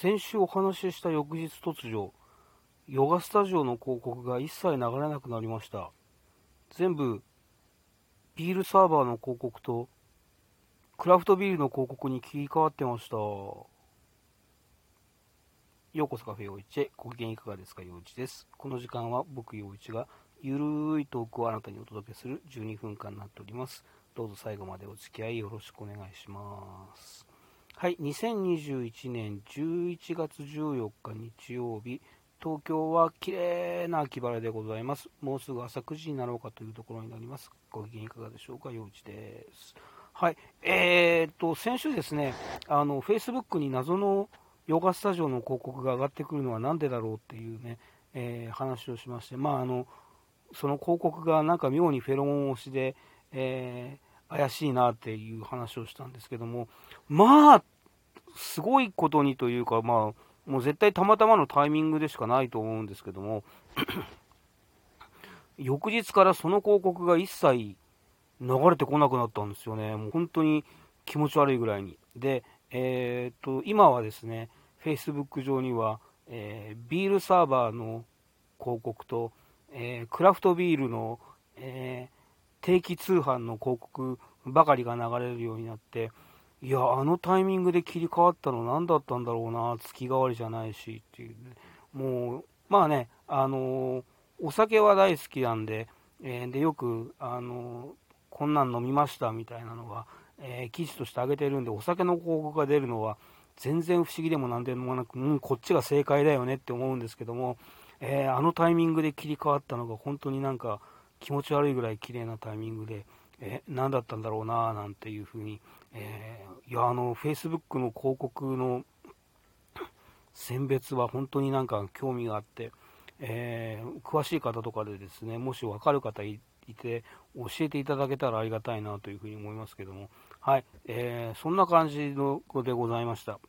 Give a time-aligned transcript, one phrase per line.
[0.00, 2.14] 先週お話しした翌日突如、
[2.88, 5.90] ヨガスタジオの広告が一切流れなくなりました。
[6.70, 7.22] 全部、
[8.34, 9.90] ビールサーバーの広告と、
[10.96, 13.16] クラフトビールの広告に切り替わってました。
[13.16, 13.68] よ
[15.94, 18.48] うこそカフェ陽一へ、ご機嫌いかがですか陽一です。
[18.56, 20.08] この時間は僕陽一が
[20.40, 23.84] ゆるいトークをあなたにお届けする12分間になっております。
[24.14, 27.29] どうぞ最後までお付き合いよろしくお願いします。
[27.82, 32.02] はい、2021年11月14日日曜日、
[32.38, 35.08] 東京は綺麗な秋晴れでございます。
[35.22, 37.50] もうすぐ朝9時になろうかというところになります。
[37.70, 39.74] ご機嫌いかがでしょうか、陽一です。
[40.12, 42.34] はい、えー、っと、先週ですね、
[42.68, 44.28] あの、Facebook に謎の
[44.66, 47.78] ヨガスタジオの広告が上がってくるのは何でだろうっていうね、
[48.12, 49.86] えー、話をしまして、まあ、あの、
[50.52, 52.94] その広告がなんか妙にフェロモン推しで、
[53.32, 56.68] えー、怪しいなっていう話をしたんですけども、
[57.08, 57.62] まあ、
[58.36, 63.44] すごいことにというか、まあ、もう絶対たまたまのタイミングでしかないと思うんですけども
[65.58, 67.76] 翌日からその広告が一切
[68.40, 69.94] 流れてこなくなったんですよね。
[69.96, 70.64] もう本当に
[71.04, 71.98] 気持ち悪いぐらいに。
[72.16, 74.48] で、えー、っと、今はですね、
[74.82, 78.04] Facebook 上には、えー、ビールサーバーの
[78.58, 79.32] 広告と、
[79.72, 81.20] えー、クラフトビールの、
[81.56, 82.08] え
[82.62, 86.10] 定期通販の広告ばかりが流れるようになって、
[86.62, 91.36] いや、あのタイミングで切り替わったの何だったんだろうな、月替わりじゃないしっていう、ね、
[91.94, 94.02] もう、まあね、あのー、
[94.42, 95.88] お酒は大好きなんで、
[96.22, 97.88] えー、で、よく、あのー、
[98.28, 100.06] こんなん飲みましたみたいなのが、
[100.42, 103.16] え記事としてあげてるんで、お酒の広告が出るのは、
[103.56, 107.58] 全然不思議でもなんでもなく、うん、こっちが正解だよねって思うんですけども、
[108.00, 110.80] えあのタイミングで切り替わったのが、本当になんか
[111.20, 113.04] 気持ち悪いぐらい綺麗なタイミングで、
[113.40, 115.60] え何だったんだろうななんていうふうに、
[115.94, 118.84] えー、いやあの Facebook の広告の
[120.34, 122.70] 選別は本当になんか興味があって、
[123.18, 126.40] えー、詳しい方とかでですねもし分かる方い
[126.80, 127.02] て
[127.34, 130.08] 教えていただけたらありがたいなというふうに思いますけども。
[130.40, 133.40] はい、えー、そんな感じのでございました。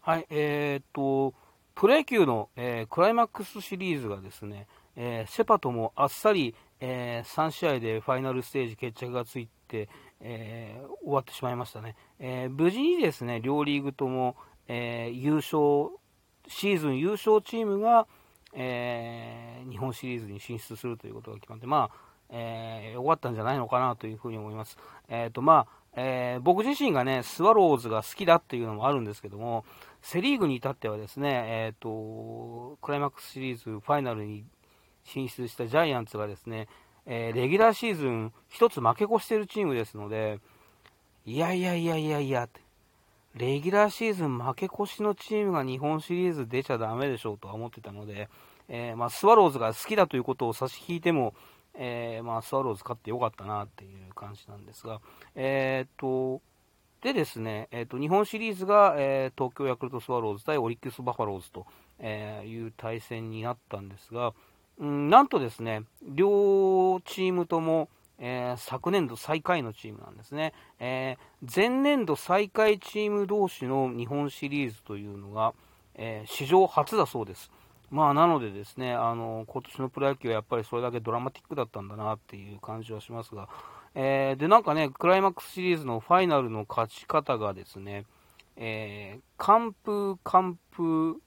[0.00, 1.34] はいえー、っと
[1.74, 4.66] プロ野球の、えクライマックスシリーズがですね、
[4.96, 9.88] えセパともあっさりえー、3試合でファイナルステージ決着がついて、
[10.20, 14.36] えー、終わってしまいましたね、えー、無事にですね両リーグとも、
[14.68, 15.90] え優勝
[16.46, 18.06] シーズン優勝チームが、
[18.54, 24.76] え日本シリーズに進出するということが決まって、まあえー、終わったんじゃないのかなというふに思います。
[25.08, 29.64] えーとまあえー、僕自身がね、スワローズが好きだっていうのもあるんですけども、
[30.00, 34.44] セ・リーグに至ってはですね、えーと、クライマックスシリーズファイナルに
[35.08, 36.68] 進出したジャイアンツがですね、
[37.06, 40.40] えー、レギュラーシーズン1つ負け越しているチームですので、
[41.24, 42.48] いやいやいやいやいや、
[43.34, 48.28] レギュラーシーズン負け越しのチームが日本シリーズ出ちゃだめでしょうとは思ってたので、
[48.68, 51.34] えー、まあ、スワローズが好きだということを差し引いても、
[51.74, 55.00] えー、まあ、スワローズ勝ってよかったなっていう感じなんですが、
[55.34, 56.42] えー、と、
[57.02, 61.66] でですね、えーと、日本シリーズが、えー、東京ヤクルトスワローズ対オリックス・バファローズと、
[62.00, 64.34] えいう対戦になったんですが、
[64.78, 75.54] うん、なんとですね、両チームとも、えー、昨年度最下位のチームなんですね、えー、前年度最下位チーム同士の日本シリーズというのが、
[75.94, 77.50] えー、史上初だそうです。
[77.90, 83.48] まあ、なのでですね、あの今年のプロ野球はやっぱりそれだけドラマティックだったんだなっていう感じはしますが、
[83.94, 88.04] えで、なんかね、クライマックスシリーズのファイナルの勝ち方がですね、
[88.56, 91.20] え完封、完封、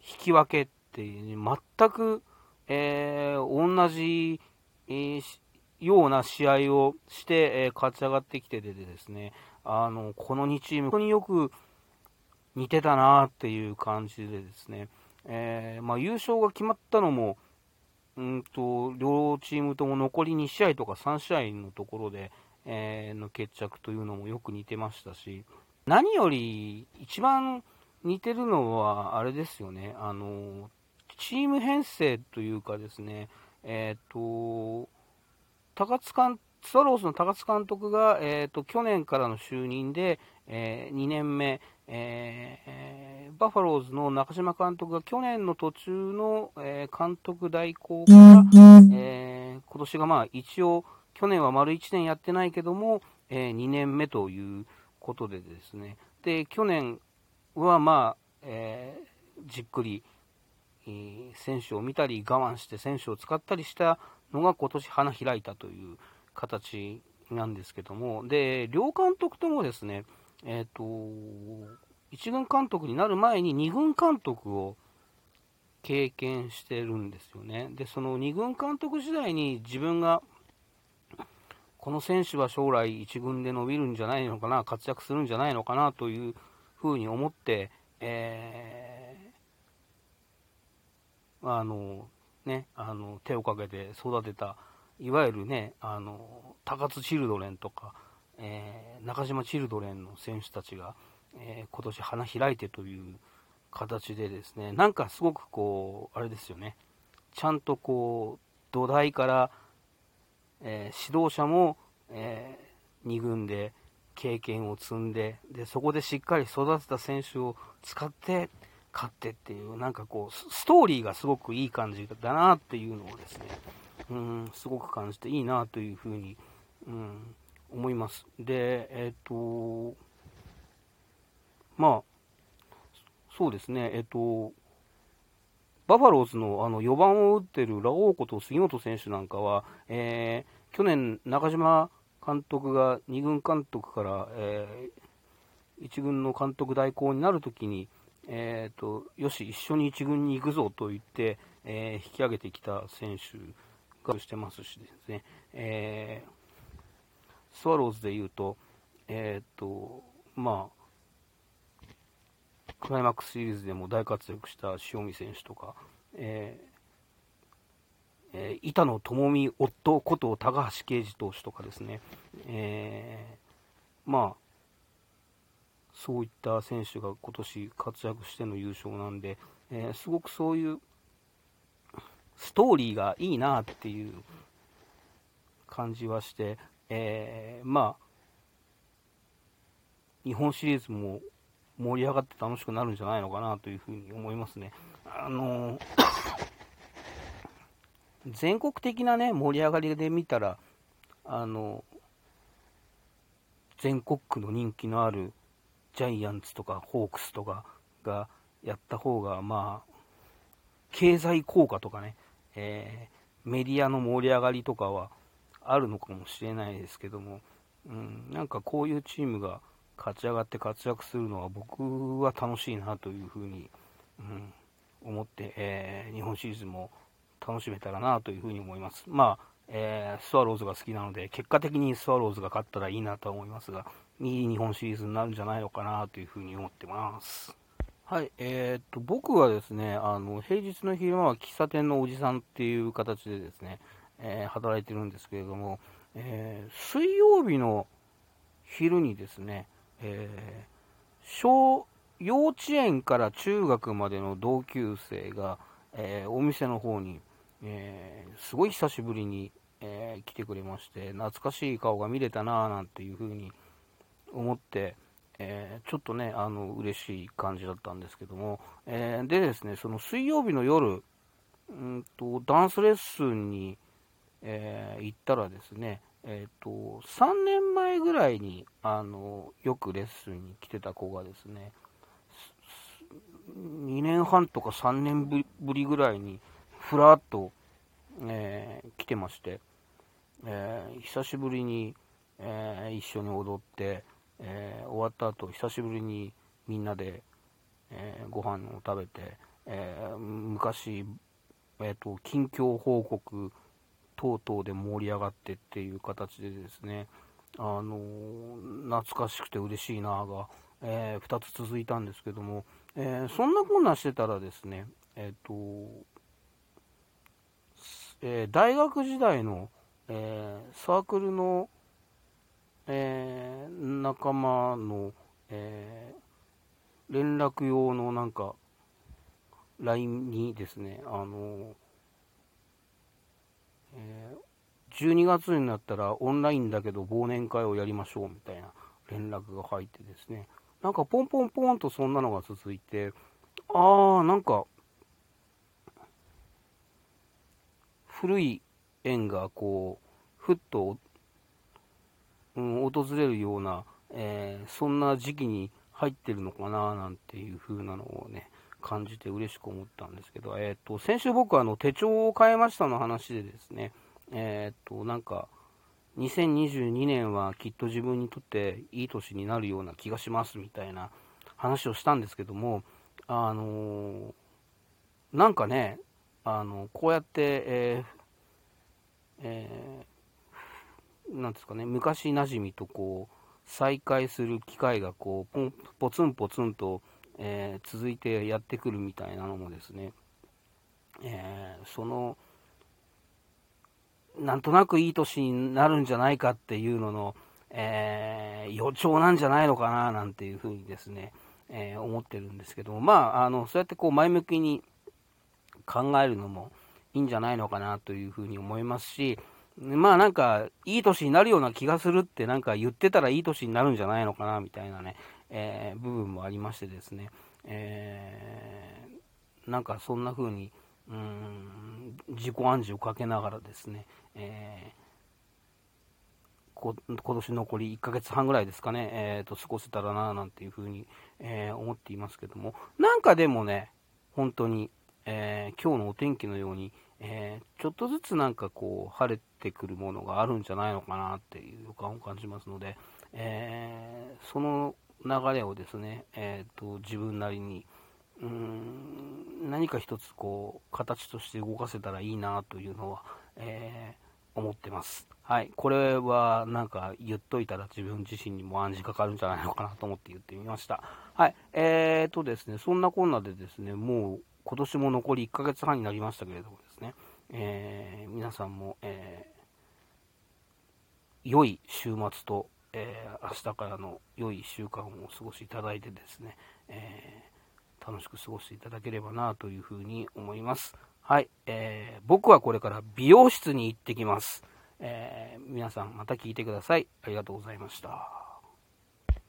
[0.00, 2.22] 引き分けっていう、全く、
[2.68, 4.40] えー、同じ、
[4.88, 5.22] えー、
[5.80, 9.32] ような試合をして、えー、勝ち上がってきててですね、
[9.64, 11.50] あの、この2チーム、本当によく
[12.54, 14.88] 似てたなっていう感じでですね、
[15.26, 17.36] え、まあ、優勝が決まったのも、
[18.16, 22.30] うんと、両チームとも残り2試合とか3試合のところで、
[22.66, 25.44] え、の決着というのもよく似てましたし、
[25.86, 27.62] 何より一番
[28.04, 30.70] 似てるのは、あれですよね、あの、
[31.16, 33.28] チーム編成というかですね、
[33.62, 34.88] え、ー、と、
[35.74, 48.44] 高津監スワローズの高津監督が、えーと、去年からの就任で、えー、2年目、えー、バファローズの中島監督が去年の途中の、えー、監督代行から、
[48.92, 54.66] え今年がまあ一応、去年は丸1年やってないけども、え2年目という
[55.00, 56.98] ことでですね、で去年
[57.54, 58.98] はまあ、え
[59.46, 60.02] じっくり、
[61.34, 63.98] 選手を見たり我慢して選手を使ったりした
[64.32, 65.96] のが今年花開いたという
[66.34, 70.04] 形なんですけども、で、両監督ともですね、
[70.44, 70.82] えっ、ー、と、
[72.12, 74.76] 1軍監督になる前に2軍監督を
[75.82, 77.70] 経験してるんですよね。
[77.72, 80.22] で、その2軍監督時代に自分が
[81.84, 86.34] この選手は将来1軍で伸びるんじゃないのかな、活躍するんじゃないのかなという
[86.76, 87.70] ふうに思って、
[88.00, 88.93] えー、
[91.44, 92.08] あの、
[92.44, 94.56] ね、あの、手をかけて育てた、
[94.98, 97.94] いわゆるね、あの、高津チルドレンとか、
[98.38, 100.94] えー、中島チルドレンの選手たちが、
[101.36, 103.16] えー、今年花開いてという
[103.70, 106.76] 形でですね、なんかすごくこう、あれですよね、
[107.34, 109.50] ちゃんとこう、土台から、
[110.62, 111.76] えー、指導者も、
[112.10, 112.58] え、
[113.06, 113.72] 2軍で
[114.14, 118.48] 経験を積んでで、そこでしっかり育てた選手を使って
[118.94, 123.46] 勝ってっていう、なんかこう、ストーリーがすごくいい感じだなっていうのをですね、
[124.10, 126.36] うん、すごく感じていいなというふうに、
[126.86, 127.34] うん、
[127.72, 128.24] 思います。
[128.38, 129.96] で、えっ、ー、と、
[131.76, 132.02] まあ、
[133.36, 134.06] そうですね、えっ、ー、
[134.48, 134.52] と、
[135.86, 141.90] バファローズのあの4番を打ってるラオウこと杉本選手なんかは、えー、去年、中島
[142.24, 147.88] 監督が2軍監督から、えー、1軍の監督代行になるときに、
[148.28, 153.38] えーと、よし、一緒に1軍に行くぞと言って、えー、引き上げてきた選手
[154.10, 158.56] がしてますしですね、えー、スワローズでいうと、
[159.08, 160.02] えーと
[160.36, 160.84] まあ、
[162.80, 165.74] クライマックスシリーズでも大活躍した塩見選手とか、
[166.16, 166.74] えー
[168.34, 172.00] えー、板野友美夫こと高橋奎二投手とかですね、
[172.48, 174.43] えー、まあ、
[175.94, 179.38] そういった選手が今年活躍しての優勝なんで、
[179.70, 180.78] えー、すごくそういう
[182.36, 184.12] ストーリーがいいなっていう
[185.66, 186.58] 感じはして、
[186.88, 188.04] えー、まあ、
[190.24, 191.20] 日本シリーズも
[191.78, 194.72] 盛り上がって楽しくなるんじゃないのかなというふうに思いますね。
[195.04, 195.78] あの
[198.26, 200.58] 全国的なね、盛り上がりで見たら、
[201.24, 201.84] あの
[203.78, 205.32] 全国区の人気のある
[205.94, 207.64] ジャイアンツとかホークスとか
[208.04, 208.28] が
[208.62, 209.94] やった方が、まあ、
[210.92, 212.16] 経済効果とかね、
[212.56, 215.10] えー、メディアの盛り上がりとかは
[215.62, 217.40] あるのかもしれないですけども、
[217.88, 219.60] うん、なんかこういうチームが
[219.96, 223.70] 勝ち上がって活躍するのは僕は楽しいなというふうに、
[224.18, 224.52] うん、
[225.04, 226.90] 思って、えー、日本シリーズも
[227.46, 229.04] 楽しめたらなというふうに思います。
[229.06, 233.86] まあ、えー、スワローズが好きなので、結果的にスワローズが勝ったらいいなと思いますが、
[234.20, 237.56] いい日本シリーズになるんじゃないのかなというふうに思ってます。
[238.04, 243.80] はい、えー、っと、僕はですね、あの、平日の昼間は喫茶店のおじさんっていう形でですね、
[244.20, 245.80] えー、働いてるんですけれども、
[246.14, 247.86] えー、水曜日の
[248.64, 249.66] 昼にですね、
[250.02, 250.28] え
[251.22, 251.86] 小、
[252.20, 255.58] 幼稚園から中学までの同級生が、
[255.96, 257.20] えお店の方に、
[257.62, 263.52] えすごい久しぶりに、え来てくれまして、懐かしい顔が見れたなぁなんていうふうに
[264.34, 264.96] 思って、
[265.38, 271.02] えー、ちょっとね、あの、嬉しい感じだったんですけども、えー、でですね、その水曜日の夜、
[271.68, 273.78] うんと、ダンスレッスンに、
[274.42, 276.70] えー、行ったらですね、えっ、と、
[277.06, 281.72] 3年前ぐらいに、あの、よくレッスンに来てた子がですね、
[283.56, 286.40] 2年半とか3年ぶりぐらいに、
[286.78, 287.52] ふらっと、
[288.22, 289.60] え来てまして、
[290.46, 291.94] え久しぶりに、
[292.38, 294.04] え一緒に踊って、
[294.40, 296.32] えー、終わった後久しぶりに
[296.66, 297.22] みんなで、
[297.90, 299.36] えー、ご飯を食べて、
[299.66, 301.04] えー、昔、
[301.80, 303.52] えーと、近況報告
[304.16, 307.06] 等々で盛り上がってっていう形でですね、
[307.58, 307.98] あの
[308.84, 310.48] 懐かしくて嬉しいなが、
[310.82, 312.64] え2つ続いたんですけども、
[312.96, 314.86] えそんなこんなしてたらですね、
[315.16, 315.52] えっ、と
[318.22, 319.68] え大学時代の、
[320.08, 321.68] えサークルの
[322.86, 325.12] えー、仲間の、
[325.50, 328.54] えー、連絡用のなんか、
[329.80, 331.74] LINE にですね、あの、
[333.94, 338.72] えー、12月になったらオンラインだけど忘年会をやりましょうみたいな
[339.10, 340.48] 連絡が入ってですね、
[340.82, 343.12] なんかポンポンポンとそんなのが続いて、
[343.68, 344.66] あー、なんか、
[348.06, 348.62] 古い
[349.02, 350.98] 縁がこう、ふっと
[352.56, 363.92] うん、訪れるような、えー、そんな時期に入ってるのかななんていう風なのをね、感じて嬉しく思ったんですけど、えっ、ー、と、先週僕はあの手帳を変えましたの話でですね、
[364.32, 365.48] えっ、ー、と、なんか、
[366.18, 371.10] 2022年はきっと自分にとっていい年になるような気がしますみたいな
[371.56, 372.84] 話をしたんですけども、
[373.26, 374.32] あの
[375.32, 375.98] なんかね、
[376.44, 378.24] あのこうやって、えー
[379.42, 380.03] え、
[381.34, 383.34] なんですかね、昔なじみとこう
[383.66, 387.02] 再会する機会がこうポンポツンポツンと、
[387.38, 390.12] えー、続いてやってくるみたいなのもですね、
[391.22, 392.36] えー、その
[394.38, 397.34] なんとなくいい年になるんじゃないかっていうのの、
[397.70, 401.32] えー、予兆なんじゃないのかななんていうふうにですね、
[401.70, 404.82] えー、思ってるんですけども、まあ、あのそうやってこう前向きに
[405.86, 406.72] 考えるのも
[407.12, 409.38] いいんじゃないのかなというふうに思いますし、
[409.76, 415.16] まあなんか、いい年になるような気がするってなんか言ってたらいい年になるんじゃないのかなみたいなね、
[415.50, 417.30] えー、部分もありましてですね、
[417.64, 420.72] えー、なんかそんな風に、
[421.08, 424.94] うん、自己暗示をかけながらですね、えー、
[426.76, 431.06] 今年残り1ヶ月半ぐらいですかね、えーと、過ごせたらななんていう風に、
[431.40, 433.90] えー、思っていますけども、なんかでもね、
[434.32, 434.90] 本当に、
[435.24, 442.96] えー、今日のお天気のように、えー、ちょっとずつなんかこう晴れてくるものがあるんじゃないのかなっていう予感を感じますので、
[443.32, 444.94] えー、その
[445.24, 447.86] 流れをですね、えーと、自分なりに
[448.40, 453.22] うーん何か一つこう形として動かせたらいいなというのは、
[453.56, 455.26] えー、思ってます。
[455.42, 461.02] はい、これはなんか言っといたら自分自身にも暗示かかるんじゃないのかなと思って言ってみました。
[461.34, 467.14] はい、えーとですね、そんなこんなでですね、もう今年も残り1ヶ月半になりましたけれどもですね、
[467.52, 476.56] えー、皆さんも、えー、良い週末と、えー、明日からの良い1週間をお過ごしいただいてですね、
[476.88, 477.42] え
[478.06, 480.94] 楽しく過ごしていただければなというふうに思います。
[481.20, 484.62] はい、えー僕はこれから美容室に行ってきます。
[485.00, 487.06] え皆さんまた聞いてください。
[487.22, 488.43] ありがとうございました。